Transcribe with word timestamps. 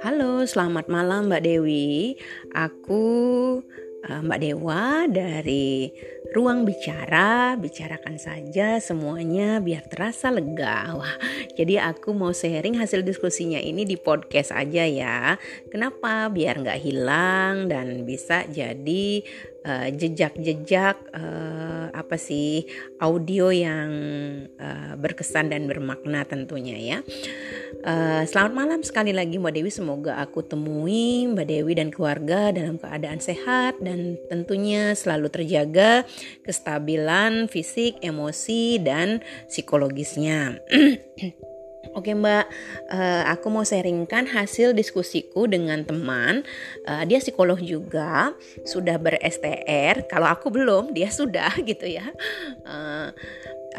Halo, 0.00 0.40
selamat 0.48 0.88
malam 0.88 1.28
Mbak 1.28 1.44
Dewi. 1.44 2.16
Aku 2.56 3.04
uh, 4.08 4.20
Mbak 4.24 4.40
Dewa 4.40 5.04
dari 5.04 5.92
Ruang 6.32 6.64
Bicara. 6.64 7.60
Bicarakan 7.60 8.16
saja 8.16 8.80
semuanya 8.80 9.60
biar 9.60 9.84
terasa 9.84 10.32
lega. 10.32 10.96
Wah, 10.96 11.16
jadi 11.60 11.92
aku 11.92 12.16
mau 12.16 12.32
sharing 12.32 12.80
hasil 12.80 13.04
diskusinya 13.04 13.60
ini 13.60 13.84
di 13.84 14.00
podcast 14.00 14.48
aja 14.56 14.88
ya. 14.88 15.36
Kenapa? 15.68 16.32
Biar 16.32 16.56
nggak 16.56 16.80
hilang 16.80 17.68
dan 17.68 18.08
bisa 18.08 18.48
jadi 18.48 19.20
uh, 19.64 19.88
jejak-jejak 19.90 20.96
uh, 21.16 21.88
apa 21.90 22.16
sih 22.20 22.68
audio 23.00 23.48
yang 23.50 23.90
uh, 24.60 24.94
berkesan 25.00 25.50
dan 25.50 25.66
bermakna 25.66 26.22
tentunya 26.28 26.76
ya. 26.76 26.98
Uh, 27.84 28.22
selamat 28.24 28.52
malam 28.54 28.80
sekali 28.84 29.10
lagi 29.10 29.40
Mbak 29.40 29.54
Dewi. 29.56 29.70
Semoga 29.72 30.20
aku 30.20 30.44
temui 30.44 31.26
Mbak 31.32 31.46
Dewi 31.48 31.72
dan 31.74 31.88
keluarga 31.90 32.52
dalam 32.52 32.76
keadaan 32.76 33.18
sehat 33.18 33.80
dan 33.80 34.20
tentunya 34.28 34.92
selalu 34.92 35.32
terjaga 35.32 36.04
kestabilan 36.44 37.48
fisik, 37.48 37.98
emosi 38.04 38.78
dan 38.80 39.24
psikologisnya. 39.48 40.60
Oke 41.92 42.16
Mbak, 42.16 42.44
uh, 42.88 43.22
aku 43.28 43.52
mau 43.52 43.60
sharingkan 43.60 44.24
hasil 44.32 44.72
diskusiku 44.72 45.44
dengan 45.44 45.84
teman. 45.84 46.40
Uh, 46.88 47.04
dia 47.04 47.20
psikolog 47.20 47.60
juga, 47.60 48.32
sudah 48.64 48.96
ber-STR. 48.96 50.08
Kalau 50.08 50.28
aku 50.32 50.48
belum, 50.48 50.96
dia 50.96 51.12
sudah 51.12 51.52
gitu 51.68 51.84
ya. 51.84 52.08
Uh, 52.64 53.12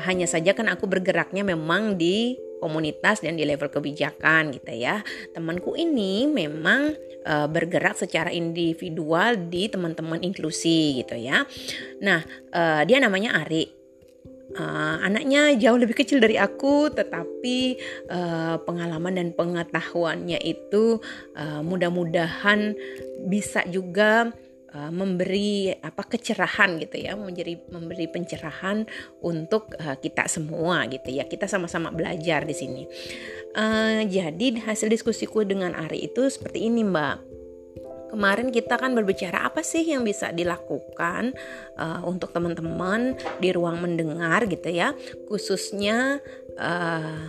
hanya 0.06 0.28
saja 0.30 0.54
kan 0.54 0.68
aku 0.68 0.86
bergeraknya 0.86 1.42
memang 1.42 1.96
di 1.96 2.36
komunitas 2.60 3.24
dan 3.24 3.40
di 3.40 3.44
level 3.48 3.72
kebijakan 3.72 4.54
gitu 4.54 4.74
ya. 4.76 5.02
Temanku 5.32 5.74
ini 5.74 6.28
memang 6.28 6.94
uh, 7.26 7.48
bergerak 7.48 7.98
secara 7.98 8.32
individual 8.32 9.38
di 9.50 9.68
teman-teman 9.72 10.22
inklusi 10.22 11.04
gitu 11.04 11.16
ya. 11.18 11.44
Nah, 12.02 12.22
uh, 12.54 12.82
dia 12.84 12.98
namanya 13.00 13.38
Ari 13.44 13.85
uh, 14.58 14.98
anaknya 15.04 15.56
jauh 15.60 15.78
lebih 15.80 15.96
kecil 15.96 16.24
dari 16.24 16.40
aku 16.40 16.92
tetapi 16.92 17.78
uh, 18.10 18.58
pengalaman 18.64 19.20
dan 19.20 19.30
pengetahuannya 19.36 20.40
itu 20.42 21.00
uh, 21.36 21.62
mudah-mudahan 21.62 22.74
bisa 23.28 23.64
juga 23.68 24.32
uh, 24.76 24.92
memberi 24.92 25.72
apa 25.72 26.04
kecerahan 26.04 26.76
gitu 26.84 27.00
ya 27.00 27.16
menjadi 27.16 27.56
memberi 27.72 28.12
pencerahan 28.12 28.84
untuk 29.24 29.72
uh, 29.80 29.96
kita 29.96 30.28
semua 30.28 30.84
gitu 30.92 31.16
ya. 31.16 31.24
Kita 31.26 31.48
sama-sama 31.48 31.90
belajar 31.96 32.44
di 32.44 32.56
sini. 32.56 32.84
Uh, 33.56 34.04
jadi 34.04 34.60
hasil 34.68 34.92
diskusiku 34.92 35.48
dengan 35.48 35.72
Ari 35.72 36.12
itu 36.12 36.28
seperti 36.28 36.68
ini 36.68 36.84
mbak 36.84 37.35
kemarin 38.16 38.48
kita 38.48 38.80
kan 38.80 38.96
berbicara 38.96 39.44
apa 39.44 39.60
sih 39.60 39.84
yang 39.84 40.08
bisa 40.08 40.32
dilakukan 40.32 41.36
uh, 41.76 42.00
untuk 42.08 42.32
teman-teman 42.32 43.20
di 43.44 43.52
ruang 43.52 43.84
mendengar 43.84 44.48
gitu 44.48 44.72
ya, 44.72 44.96
khususnya 45.28 46.24
uh, 46.56 47.20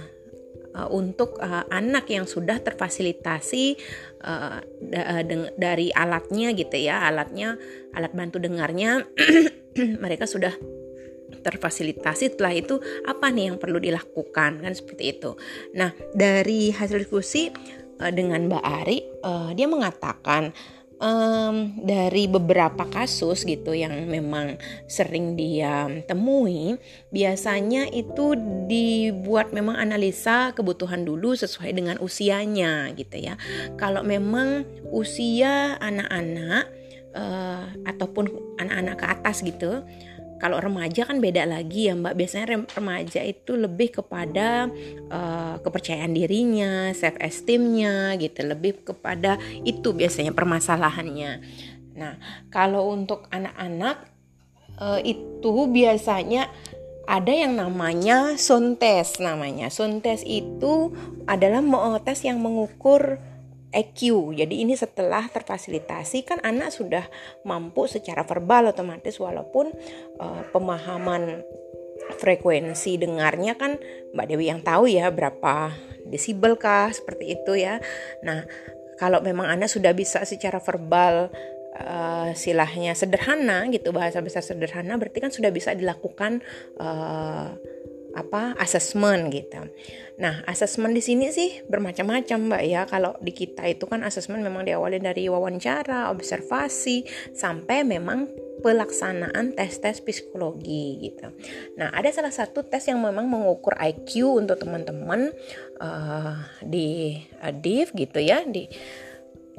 uh, 0.79 0.89
untuk 0.95 1.43
uh, 1.43 1.67
anak 1.75 2.07
yang 2.07 2.23
sudah 2.23 2.63
terfasilitasi 2.63 3.75
uh, 4.23 4.63
da 4.79 5.03
dari 5.59 5.91
alatnya 5.91 6.55
gitu 6.55 6.79
ya, 6.79 7.03
alatnya 7.03 7.59
alat 7.91 8.15
bantu 8.15 8.39
dengarnya 8.39 9.03
mereka 10.07 10.31
sudah 10.31 10.55
terfasilitasi. 11.43 12.39
Setelah 12.39 12.55
itu 12.55 12.79
apa 13.03 13.35
nih 13.35 13.51
yang 13.51 13.59
perlu 13.59 13.83
dilakukan? 13.83 14.63
Kan 14.63 14.73
seperti 14.79 15.19
itu. 15.19 15.35
Nah 15.75 15.91
dari 16.15 16.71
hasil 16.71 17.03
diskusi 17.03 17.51
dengan 17.97 18.45
Mbak 18.45 18.65
Ari 18.85 18.99
uh, 19.25 19.51
dia 19.57 19.65
mengatakan 19.65 20.53
um, 21.01 21.77
dari 21.85 22.29
beberapa 22.29 22.89
kasus 22.89 23.45
gitu 23.45 23.77
yang 23.77 24.09
memang 24.09 24.57
sering 24.89 25.37
dia 25.37 25.89
temui, 26.09 26.77
biasanya 27.13 27.89
itu 27.93 28.37
dibuat 28.69 29.53
memang 29.53 29.77
analisa 29.77 30.53
kebutuhan 30.57 31.05
dulu 31.05 31.37
sesuai 31.37 31.73
dengan 31.77 31.97
usianya 32.01 32.93
gitu 32.97 33.17
ya. 33.21 33.35
Kalau 33.77 34.01
memang 34.05 34.65
usia 34.93 35.77
anak-anak 35.81 36.65
uh, 37.17 37.65
ataupun 37.89 38.57
anak-anak 38.61 38.97
ke 39.01 39.07
atas 39.07 39.37
gitu 39.45 39.85
kalau 40.37 40.61
remaja 40.61 41.09
kan 41.09 41.19
beda 41.19 41.49
lagi 41.49 41.89
ya 41.89 41.95
Mbak. 41.97 42.15
Biasanya 42.15 42.47
remaja 42.77 43.21
itu 43.25 43.57
lebih 43.57 44.03
kepada 44.03 44.69
uh, 45.09 45.57
kepercayaan 45.65 46.13
dirinya, 46.13 46.93
self 46.93 47.17
esteemnya 47.21 48.15
gitu, 48.21 48.45
lebih 48.45 48.85
kepada 48.85 49.41
itu 49.65 49.97
biasanya 49.97 50.37
permasalahannya. 50.37 51.33
Nah, 51.97 52.21
kalau 52.53 52.93
untuk 52.93 53.25
anak-anak 53.33 54.13
uh, 54.77 55.01
itu 55.01 55.69
biasanya 55.73 56.53
ada 57.07 57.33
yang 57.33 57.57
namanya 57.57 58.35
sontes 58.37 59.23
namanya. 59.23 59.71
Sontes 59.71 60.27
itu 60.27 60.93
adalah 61.25 61.63
tes 62.03 62.27
yang 62.27 62.43
mengukur 62.43 63.23
EQ. 63.77 64.33
Jadi 64.33 64.65
ini 64.65 64.73
setelah 64.73 65.29
terfasilitasi 65.29 66.25
kan 66.25 66.41
anak 66.41 66.73
sudah 66.73 67.05
mampu 67.45 67.85
secara 67.85 68.25
verbal 68.25 68.73
otomatis 68.73 69.21
walaupun 69.21 69.69
uh, 70.17 70.43
pemahaman 70.49 71.45
frekuensi 72.17 72.97
dengarnya 72.97 73.61
kan 73.61 73.77
Mbak 74.17 74.27
Dewi 74.33 74.49
yang 74.49 74.65
tahu 74.65 74.89
ya 74.89 75.13
berapa 75.13 75.77
desibel 76.09 76.57
kah 76.57 76.89
seperti 76.89 77.37
itu 77.37 77.61
ya. 77.61 77.77
Nah, 78.25 78.49
kalau 78.97 79.21
memang 79.21 79.53
anak 79.53 79.69
sudah 79.69 79.93
bisa 79.93 80.25
secara 80.25 80.57
verbal 80.57 81.29
uh, 81.77 82.31
silahnya 82.33 82.97
sederhana 82.97 83.69
gitu 83.69 83.93
bahasa 83.93 84.25
besar 84.25 84.41
sederhana 84.41 84.97
berarti 84.97 85.19
kan 85.21 85.33
sudah 85.33 85.53
bisa 85.53 85.77
dilakukan 85.77 86.41
uh, 86.81 87.53
apa 88.17 88.57
asesmen 88.57 89.29
gitu. 89.29 89.69
Nah, 90.17 90.41
asesmen 90.49 90.97
di 90.97 91.05
sini 91.05 91.29
sih 91.29 91.61
bermacam-macam, 91.69 92.39
Mbak 92.49 92.63
ya. 92.65 92.83
Kalau 92.89 93.21
di 93.21 93.37
kita 93.37 93.69
itu 93.69 93.85
kan 93.85 94.01
asesmen 94.01 94.41
memang 94.41 94.65
diawali 94.65 94.97
dari 94.97 95.29
wawancara, 95.29 96.09
observasi 96.09 97.05
sampai 97.37 97.85
memang 97.85 98.33
pelaksanaan 98.65 99.53
tes-tes 99.53 100.01
psikologi 100.01 101.05
gitu. 101.05 101.29
Nah, 101.77 101.93
ada 101.93 102.09
salah 102.09 102.33
satu 102.33 102.65
tes 102.65 102.89
yang 102.89 103.05
memang 103.05 103.29
mengukur 103.29 103.77
IQ 103.77 104.41
untuk 104.41 104.65
teman-teman 104.65 105.37
uh, 105.85 106.41
di 106.65 107.21
uh, 107.45 107.53
gitu 107.93 108.19
ya, 108.19 108.41
di 108.49 108.65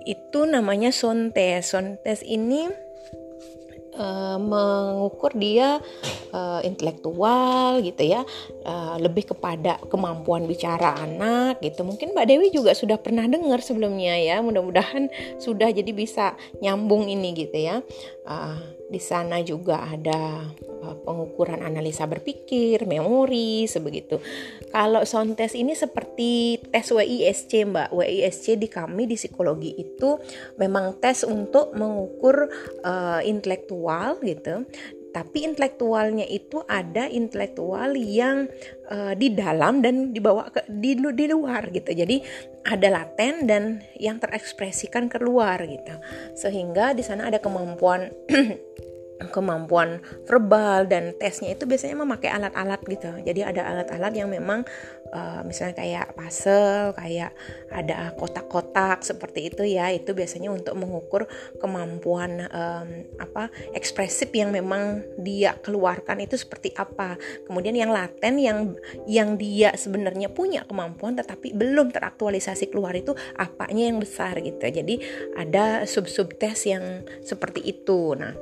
itu 0.09 0.39
namanya 0.49 0.89
SONTES. 0.89 1.77
SONTES 1.77 2.25
ini 2.25 2.65
uh, 3.97 4.37
mengukur 4.41 5.37
dia 5.37 5.77
uh, 6.31 6.61
intelektual 6.63 7.79
gitu 7.83 8.03
ya 8.03 8.21
uh, 8.65 8.95
lebih 8.99 9.35
kepada 9.35 9.79
kemampuan 9.87 10.45
bicara 10.45 10.95
anak 10.99 11.59
gitu 11.61 11.83
mungkin 11.83 12.15
Mbak 12.15 12.25
Dewi 12.27 12.47
juga 12.51 12.71
sudah 12.73 12.97
pernah 12.99 13.27
dengar 13.27 13.59
sebelumnya 13.61 14.17
ya 14.17 14.39
mudah-mudahan 14.41 15.11
sudah 15.37 15.69
jadi 15.71 15.91
bisa 15.91 16.33
nyambung 16.63 17.07
ini 17.07 17.35
gitu 17.35 17.57
ya 17.57 17.75
uh, 18.25 18.57
di 18.87 18.99
sana 19.03 19.43
juga 19.43 19.83
ada 19.83 20.47
pengukuran 20.95 21.63
analisa 21.63 22.07
berpikir, 22.07 22.85
memori, 22.87 23.65
sebegitu. 23.67 24.21
Kalau 24.71 25.03
sound 25.03 25.35
test 25.35 25.57
ini 25.57 25.73
seperti 25.73 26.61
tes 26.69 26.87
WISC, 26.91 27.67
Mbak. 27.67 27.89
WISC 27.91 28.55
di 28.59 28.67
kami 28.69 29.09
di 29.09 29.15
psikologi 29.19 29.73
itu 29.75 30.19
memang 30.59 30.99
tes 30.99 31.25
untuk 31.27 31.73
mengukur 31.75 32.51
uh, 32.83 33.21
intelektual 33.23 34.19
gitu 34.23 34.67
tapi 35.11 35.47
intelektualnya 35.47 36.27
itu 36.27 36.61
ada 36.67 37.07
intelektual 37.09 37.95
yang 37.95 38.47
uh, 38.91 39.13
di 39.17 39.33
dalam 39.33 39.81
dan 39.81 40.13
dibawa 40.13 40.51
ke 40.51 40.67
di, 40.69 40.95
di 40.97 41.25
luar 41.31 41.71
gitu. 41.71 41.91
Jadi 41.91 42.21
ada 42.67 42.87
laten 42.91 43.47
dan 43.47 43.63
yang 43.97 44.19
terekspresikan 44.19 45.07
keluar 45.07 45.57
gitu. 45.63 45.95
Sehingga 46.35 46.91
di 46.93 47.03
sana 47.03 47.31
ada 47.31 47.39
kemampuan 47.39 48.11
kemampuan 49.33 49.97
verbal 50.29 50.85
dan 50.85 51.17
tesnya 51.17 51.57
itu 51.57 51.65
biasanya 51.65 51.97
memakai 51.97 52.29
alat-alat 52.29 52.81
gitu. 52.85 53.09
Jadi 53.25 53.41
ada 53.41 53.65
alat-alat 53.65 54.13
yang 54.13 54.29
memang 54.29 54.61
uh, 55.09 55.41
misalnya 55.41 55.75
kayak 55.81 56.13
puzzle, 56.13 56.93
kayak 56.93 57.33
ada 57.73 58.13
kotak-kotak 58.13 59.01
seperti 59.01 59.49
itu 59.49 59.65
ya. 59.65 59.89
Itu 59.89 60.13
biasanya 60.13 60.53
untuk 60.53 60.77
mengukur 60.77 61.25
kemampuan 61.57 62.45
um, 62.51 62.89
apa 63.17 63.49
ekspresif 63.73 64.29
yang 64.37 64.53
memang 64.53 65.01
dia 65.17 65.57
keluarkan 65.57 66.21
itu 66.21 66.37
seperti 66.37 66.77
apa. 66.77 67.17
Kemudian 67.49 67.73
yang 67.73 67.89
laten 67.89 68.37
yang 68.37 68.77
yang 69.09 69.35
dia 69.35 69.73
sebenarnya 69.73 70.29
punya 70.29 70.61
kemampuan 70.69 71.17
tetapi 71.17 71.57
belum 71.57 71.89
teraktualisasi 71.89 72.69
keluar 72.69 72.93
itu 72.93 73.17
apanya 73.33 73.89
yang 73.89 73.97
besar 73.97 74.37
gitu. 74.45 74.61
Jadi 74.61 75.01
ada 75.33 75.83
sub-sub 75.89 76.37
tes 76.37 76.69
yang 76.69 77.01
seperti 77.25 77.65
itu. 77.65 78.13
Nah, 78.13 78.35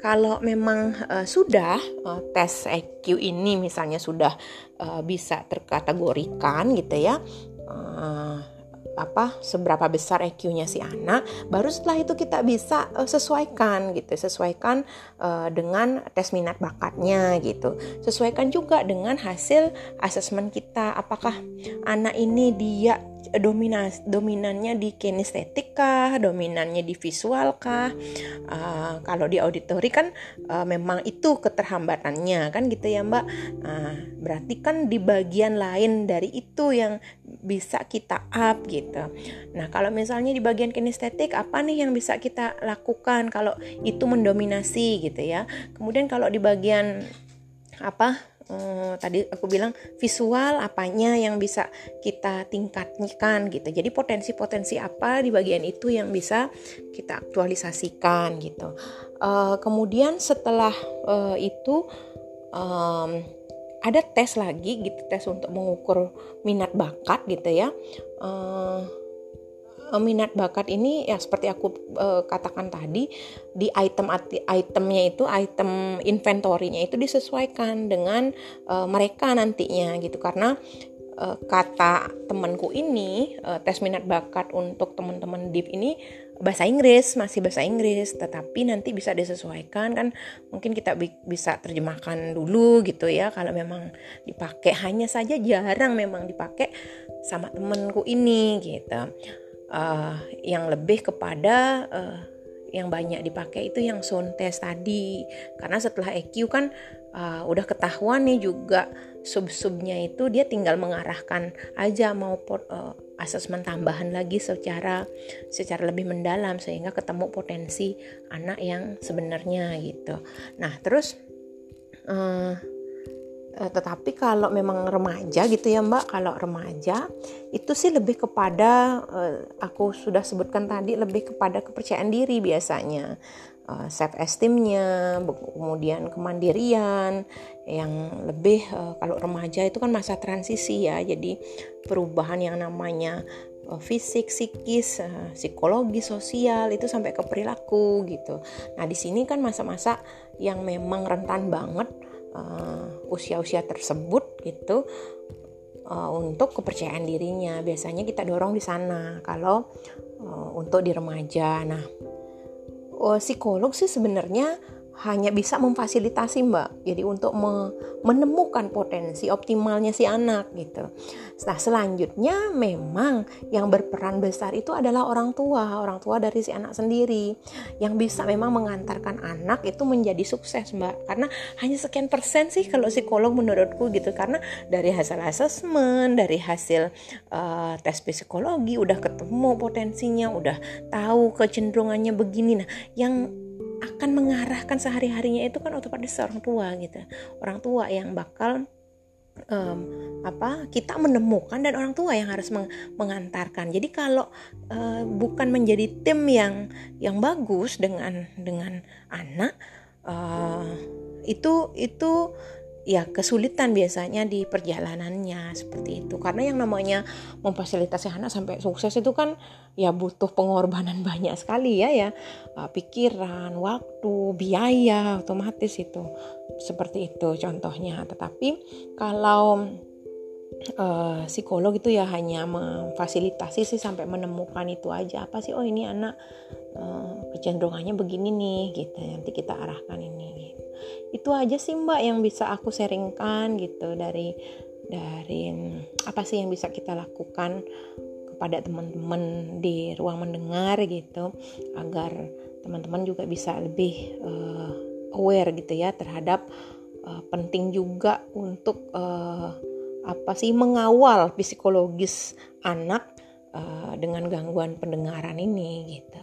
kalau 0.00 0.40
memang 0.40 0.96
uh, 1.06 1.28
sudah 1.28 1.76
uh, 2.04 2.20
tes 2.32 2.66
EQ 2.66 3.20
ini 3.20 3.60
misalnya 3.60 4.00
sudah 4.00 4.32
uh, 4.80 5.00
bisa 5.04 5.44
terkategorikan 5.46 6.72
gitu 6.74 6.96
ya 6.96 7.20
uh, 7.68 8.40
apa 8.98 9.38
seberapa 9.40 9.86
besar 9.86 10.20
EQ-nya 10.20 10.66
si 10.68 10.82
anak 10.82 11.24
baru 11.48 11.72
setelah 11.72 12.02
itu 12.02 12.12
kita 12.18 12.42
bisa 12.42 12.90
uh, 12.92 13.06
sesuaikan 13.06 13.96
gitu 13.96 14.12
sesuaikan 14.18 14.82
uh, 15.22 15.48
dengan 15.48 16.04
tes 16.12 16.34
minat 16.34 16.58
bakatnya 16.58 17.38
gitu. 17.40 17.80
Sesuaikan 18.04 18.50
juga 18.52 18.82
dengan 18.84 19.16
hasil 19.16 19.72
asesmen 20.02 20.52
kita 20.52 20.92
apakah 20.92 21.32
anak 21.86 22.12
ini 22.18 22.52
dia 22.52 23.00
dominas 23.36 24.00
dominannya 24.08 24.78
di 24.80 24.96
kinestetik 24.96 25.76
kah 25.76 26.16
dominannya 26.16 26.80
di 26.80 26.94
visual 26.96 27.60
kah? 27.60 27.92
Uh, 28.48 29.04
kalau 29.04 29.28
di 29.28 29.36
auditori 29.36 29.92
kan 29.92 30.10
uh, 30.48 30.64
memang 30.64 31.04
itu 31.04 31.38
keterhambatannya 31.38 32.48
kan 32.50 32.72
gitu 32.72 32.86
ya 32.88 33.04
mbak? 33.04 33.24
Uh, 33.60 33.94
berarti 34.20 34.54
kan 34.64 34.88
di 34.88 34.96
bagian 34.96 35.60
lain 35.60 36.08
dari 36.08 36.32
itu 36.32 36.72
yang 36.72 37.02
bisa 37.24 37.84
kita 37.84 38.26
up 38.32 38.64
gitu. 38.66 39.12
Nah 39.56 39.68
kalau 39.68 39.92
misalnya 39.92 40.32
di 40.32 40.42
bagian 40.42 40.72
kinestetik 40.74 41.32
apa 41.36 41.62
nih 41.62 41.84
yang 41.86 41.92
bisa 41.92 42.18
kita 42.18 42.56
lakukan 42.64 43.28
kalau 43.28 43.56
itu 43.84 44.04
mendominasi 44.04 45.04
gitu 45.04 45.22
ya? 45.22 45.44
Kemudian 45.76 46.08
kalau 46.08 46.28
di 46.28 46.40
bagian 46.40 47.04
apa 47.80 48.29
uh, 48.50 48.94
tadi 48.98 49.22
aku 49.30 49.46
bilang 49.46 49.72
visual 49.96 50.58
apanya 50.58 51.14
yang 51.14 51.38
bisa 51.38 51.70
kita 52.02 52.44
tingkatkan 52.50 53.48
gitu. 53.48 53.70
Jadi 53.70 53.88
potensi-potensi 53.94 54.76
apa 54.76 55.22
di 55.22 55.30
bagian 55.30 55.62
itu 55.62 55.94
yang 55.94 56.10
bisa 56.10 56.50
kita 56.92 57.22
aktualisasikan 57.22 58.42
gitu. 58.42 58.74
Uh, 59.22 59.56
kemudian 59.62 60.18
setelah 60.18 60.74
uh, 61.06 61.38
itu 61.38 61.86
um, 62.50 63.22
ada 63.80 64.00
tes 64.04 64.36
lagi 64.36 64.84
gitu 64.84 65.00
tes 65.08 65.24
untuk 65.24 65.48
mengukur 65.48 66.12
minat 66.44 66.74
bakat 66.76 67.24
gitu 67.24 67.48
ya. 67.48 67.68
Uh, 68.20 68.84
minat 69.98 70.30
bakat 70.38 70.70
ini 70.70 71.08
ya 71.08 71.18
seperti 71.18 71.50
aku 71.50 71.96
uh, 71.98 72.22
katakan 72.28 72.70
tadi 72.70 73.10
di 73.50 73.66
item 73.74 74.06
itemnya 74.46 75.02
itu 75.10 75.24
item 75.26 75.98
inventory-nya 76.04 76.86
itu 76.86 76.94
disesuaikan 76.94 77.90
dengan 77.90 78.30
uh, 78.70 78.86
mereka 78.86 79.34
nantinya 79.34 79.98
gitu. 79.98 80.22
Karena 80.22 80.54
uh, 81.20 81.36
kata 81.36 82.08
temanku 82.26 82.70
ini 82.70 83.36
uh, 83.44 83.58
tes 83.60 83.84
minat 83.84 84.08
bakat 84.08 84.50
untuk 84.56 84.96
teman-teman 84.96 85.52
DIP 85.52 85.68
ini 85.74 85.98
bahasa 86.40 86.64
Inggris 86.64 87.20
masih 87.20 87.44
bahasa 87.44 87.60
Inggris 87.60 88.16
tetapi 88.16 88.64
nanti 88.64 88.96
bisa 88.96 89.12
disesuaikan 89.12 89.92
kan 89.92 90.08
mungkin 90.48 90.72
kita 90.72 90.96
bi 90.96 91.12
bisa 91.28 91.60
terjemahkan 91.60 92.32
dulu 92.32 92.80
gitu 92.80 93.12
ya. 93.12 93.28
Kalau 93.28 93.52
memang 93.52 93.92
dipakai 94.24 94.72
hanya 94.80 95.04
saja 95.04 95.36
jarang 95.36 95.92
memang 95.92 96.24
dipakai 96.24 96.72
sama 97.20 97.52
temanku 97.52 98.02
ini 98.08 98.56
gitu 98.64 99.12
uh, 99.70 100.18
yang 100.42 100.68
lebih 100.68 101.06
kepada 101.06 101.86
uh, 101.88 102.18
yang 102.70 102.86
banyak 102.86 103.26
dipakai 103.26 103.74
itu 103.74 103.82
yang 103.82 103.98
sound 104.00 104.38
test 104.38 104.62
tadi 104.62 105.26
karena 105.58 105.78
setelah 105.82 106.14
EQ 106.14 106.34
kan 106.46 106.70
uh, 107.14 107.42
udah 107.46 107.66
ketahuan 107.66 108.22
nih 108.26 108.38
juga 108.46 108.86
sub-subnya 109.26 109.98
itu 110.00 110.30
dia 110.32 110.46
tinggal 110.46 110.78
mengarahkan 110.78 111.52
aja 111.74 112.14
mau 112.14 112.38
uh, 112.38 112.94
asesmen 113.20 113.60
tambahan 113.60 114.14
lagi 114.14 114.40
secara 114.40 115.04
secara 115.52 115.90
lebih 115.90 116.08
mendalam 116.08 116.56
sehingga 116.56 116.94
ketemu 116.94 117.28
potensi 117.28 117.92
anak 118.32 118.56
yang 118.62 118.96
sebenarnya 119.02 119.76
gitu. 119.82 120.24
Nah 120.56 120.72
terus 120.80 121.20
uh, 122.08 122.56
tetapi 123.50 124.14
kalau 124.14 124.48
memang 124.48 124.86
remaja 124.86 125.44
gitu 125.50 125.66
ya 125.66 125.82
Mbak, 125.82 126.14
kalau 126.14 126.38
remaja 126.38 127.10
itu 127.50 127.72
sih 127.74 127.90
lebih 127.90 128.22
kepada 128.22 129.02
uh, 129.04 129.42
aku 129.58 129.90
sudah 129.90 130.22
sebutkan 130.22 130.70
tadi 130.70 130.94
lebih 130.94 131.34
kepada 131.34 131.58
kepercayaan 131.60 132.08
diri 132.08 132.38
biasanya. 132.38 133.18
Uh, 133.70 133.86
self 133.86 134.18
esteemnya, 134.18 135.22
kemudian 135.22 136.10
kemandirian 136.10 137.22
yang 137.70 137.92
lebih 138.26 138.66
kalau 138.98 139.14
remaja 139.14 139.62
itu 139.62 139.78
kan 139.78 139.94
masa 139.94 140.18
transisi 140.18 140.90
ya. 140.90 140.98
Jadi 140.98 141.38
perubahan 141.86 142.42
yang 142.42 142.58
namanya 142.58 143.22
fisik, 143.78 144.26
psikis, 144.26 144.98
psikologi, 145.38 146.02
sosial 146.02 146.74
itu 146.74 146.90
sampai 146.90 147.14
ke 147.14 147.22
perilaku 147.22 148.02
gitu. 148.10 148.42
Nah, 148.74 148.90
di 148.90 148.98
sini 148.98 149.22
kan 149.22 149.38
masa-masa 149.38 150.02
yang 150.42 150.66
memang 150.66 151.06
rentan 151.06 151.46
banget 151.46 151.86
uh, 152.34 153.10
usia-usia 153.10 153.64
tersebut 153.66 154.42
gitu 154.44 154.86
uh, 155.86 156.10
untuk 156.14 156.54
kepercayaan 156.60 157.06
dirinya. 157.06 157.62
Biasanya 157.64 158.06
kita 158.06 158.22
dorong 158.26 158.54
di 158.54 158.62
sana 158.62 159.18
kalau 159.24 159.70
uh, 160.22 160.50
untuk 160.54 160.84
di 160.84 160.92
remaja. 160.94 161.64
Nah 161.66 161.82
uh, 163.00 163.18
psikolog 163.18 163.72
sih 163.72 163.88
sebenarnya 163.88 164.60
hanya 165.06 165.32
bisa 165.32 165.56
memfasilitasi 165.56 166.44
mbak. 166.44 166.84
Jadi 166.84 167.02
untuk 167.06 167.32
me 167.32 167.72
menemukan 168.00 168.72
potensi 168.72 169.28
optimalnya 169.28 169.92
si 169.92 170.04
anak 170.04 170.52
gitu. 170.56 170.92
Nah 171.44 171.56
selanjutnya 171.56 172.52
memang 172.52 173.24
yang 173.48 173.72
berperan 173.72 174.20
besar 174.20 174.52
itu 174.52 174.72
adalah 174.76 175.08
orang 175.08 175.32
tua 175.32 175.80
orang 175.80 176.00
tua 176.00 176.20
dari 176.20 176.44
si 176.44 176.52
anak 176.52 176.76
sendiri. 176.76 177.32
Yang 177.80 177.94
bisa 177.96 178.22
memang 178.28 178.52
mengantarkan 178.52 179.24
anak 179.24 179.64
itu 179.64 179.82
menjadi 179.88 180.24
sukses 180.24 180.76
mbak. 180.76 181.08
Karena 181.08 181.26
hanya 181.64 181.76
sekian 181.80 182.12
persen 182.12 182.52
sih 182.52 182.68
kalau 182.68 182.92
psikolog 182.92 183.32
menurutku 183.32 183.88
gitu. 183.92 184.12
Karena 184.12 184.36
dari 184.68 184.92
hasil 184.92 185.20
asesmen 185.20 186.16
dari 186.16 186.36
hasil 186.36 186.92
uh, 187.32 187.74
tes 187.80 188.04
psikologi 188.04 188.76
udah 188.76 189.00
ketemu 189.00 189.56
potensinya 189.56 190.28
udah 190.28 190.56
tahu 190.92 191.32
kecenderungannya 191.32 192.12
begini. 192.12 192.52
Nah 192.60 192.68
yang 192.96 193.32
akan 194.10 194.26
mengarahkan 194.26 194.78
sehari-harinya 194.82 195.46
itu 195.46 195.62
kan 195.62 195.70
otomatis 195.78 196.18
orang 196.18 196.42
tua 196.42 196.74
gitu. 196.82 196.98
Orang 197.38 197.62
tua 197.62 197.86
yang 197.86 198.10
bakal 198.10 198.66
um, 199.46 199.78
apa 200.26 200.66
kita 200.66 200.98
menemukan 200.98 201.62
dan 201.62 201.78
orang 201.78 201.94
tua 201.94 202.18
yang 202.18 202.26
harus 202.26 202.50
meng 202.50 202.66
mengantarkan. 202.98 203.70
Jadi 203.70 203.86
kalau 203.94 204.26
uh, 204.66 205.06
bukan 205.06 205.54
menjadi 205.54 206.02
tim 206.02 206.26
yang 206.26 206.74
yang 206.98 207.22
bagus 207.22 207.78
dengan 207.78 208.26
dengan 208.34 208.82
anak 209.14 209.54
uh, 210.02 210.66
itu 211.22 211.70
itu 211.78 212.34
ya 212.90 213.06
kesulitan 213.06 213.70
biasanya 213.70 214.26
di 214.26 214.42
perjalanannya 214.42 215.54
seperti 215.54 216.02
itu. 216.02 216.18
Karena 216.18 216.50
yang 216.50 216.58
namanya 216.58 217.06
memfasilitasi 217.46 218.10
anak 218.10 218.34
sampai 218.34 218.58
sukses 218.58 218.90
itu 218.98 219.14
kan 219.14 219.38
ya 219.78 219.94
butuh 219.94 220.34
pengorbanan 220.34 221.04
banyak 221.08 221.38
sekali 221.38 221.78
ya 221.78 221.94
ya. 221.94 222.10
Uh, 222.58 222.66
pikiran 222.66 223.54
waktu 223.54 224.34
biaya 224.34 225.22
otomatis 225.22 225.78
itu. 225.78 226.02
Seperti 226.58 227.14
itu 227.14 227.38
contohnya. 227.38 228.02
Tetapi 228.02 228.48
kalau 228.98 229.70
uh, 230.74 231.22
psikolog 231.30 231.78
itu 231.78 231.94
ya 231.94 232.10
hanya 232.10 232.42
memfasilitasi 232.42 233.62
sih 233.62 233.78
sampai 233.78 234.02
menemukan 234.10 234.66
itu 234.66 234.90
aja. 234.90 235.30
Apa 235.30 235.38
sih 235.38 235.54
oh 235.54 235.62
ini 235.62 235.86
anak 235.86 236.18
uh, 236.74 237.30
kecenderungannya 237.38 237.94
begini 237.94 238.34
nih 238.34 238.62
gitu. 238.74 238.98
Nanti 238.98 239.30
kita 239.30 239.54
arahkan 239.54 240.02
ini 240.02 240.26
gitu 240.50 240.69
itu 241.14 241.30
aja 241.32 241.56
sih 241.56 241.76
mbak 241.76 242.00
yang 242.00 242.18
bisa 242.20 242.48
aku 242.50 242.72
sharingkan 242.72 243.58
gitu 243.58 243.94
dari 243.94 244.34
dari 244.90 245.54
apa 246.04 246.26
sih 246.26 246.42
yang 246.42 246.50
bisa 246.50 246.68
kita 246.68 246.98
lakukan 246.98 247.62
kepada 248.34 248.64
teman-teman 248.64 249.56
di 249.62 249.94
ruang 249.94 250.26
mendengar 250.26 250.80
gitu 250.88 251.36
agar 251.78 252.10
teman-teman 252.66 253.06
juga 253.06 253.24
bisa 253.24 253.54
lebih 253.60 254.18
uh, 254.24 254.72
aware 255.14 255.54
gitu 255.54 255.76
ya 255.76 255.94
terhadap 255.94 256.48
uh, 257.06 257.22
penting 257.30 257.70
juga 257.70 258.24
untuk 258.34 258.90
uh, 258.96 259.54
apa 260.04 260.32
sih 260.32 260.50
mengawal 260.56 261.36
psikologis 261.36 262.34
anak 262.64 263.04
uh, 263.52 263.92
dengan 264.00 264.26
gangguan 264.26 264.80
pendengaran 264.80 265.36
ini 265.36 266.00
gitu. 266.00 266.22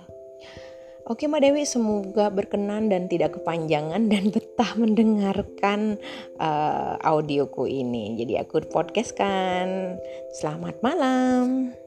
Oke 1.07 1.23
Mbak 1.23 1.39
Dewi, 1.39 1.63
semoga 1.63 2.27
berkenan 2.27 2.91
dan 2.91 3.07
tidak 3.07 3.39
kepanjangan 3.39 4.11
dan 4.11 4.27
betah 4.57 4.73
mendengarkan 4.73 6.01
uh, 6.41 6.97
audioku 7.05 7.69
ini. 7.69 8.17
Jadi 8.17 8.41
aku 8.41 8.65
podcast 8.65 9.13
kan. 9.13 10.01
Selamat 10.33 10.81
malam. 10.81 11.77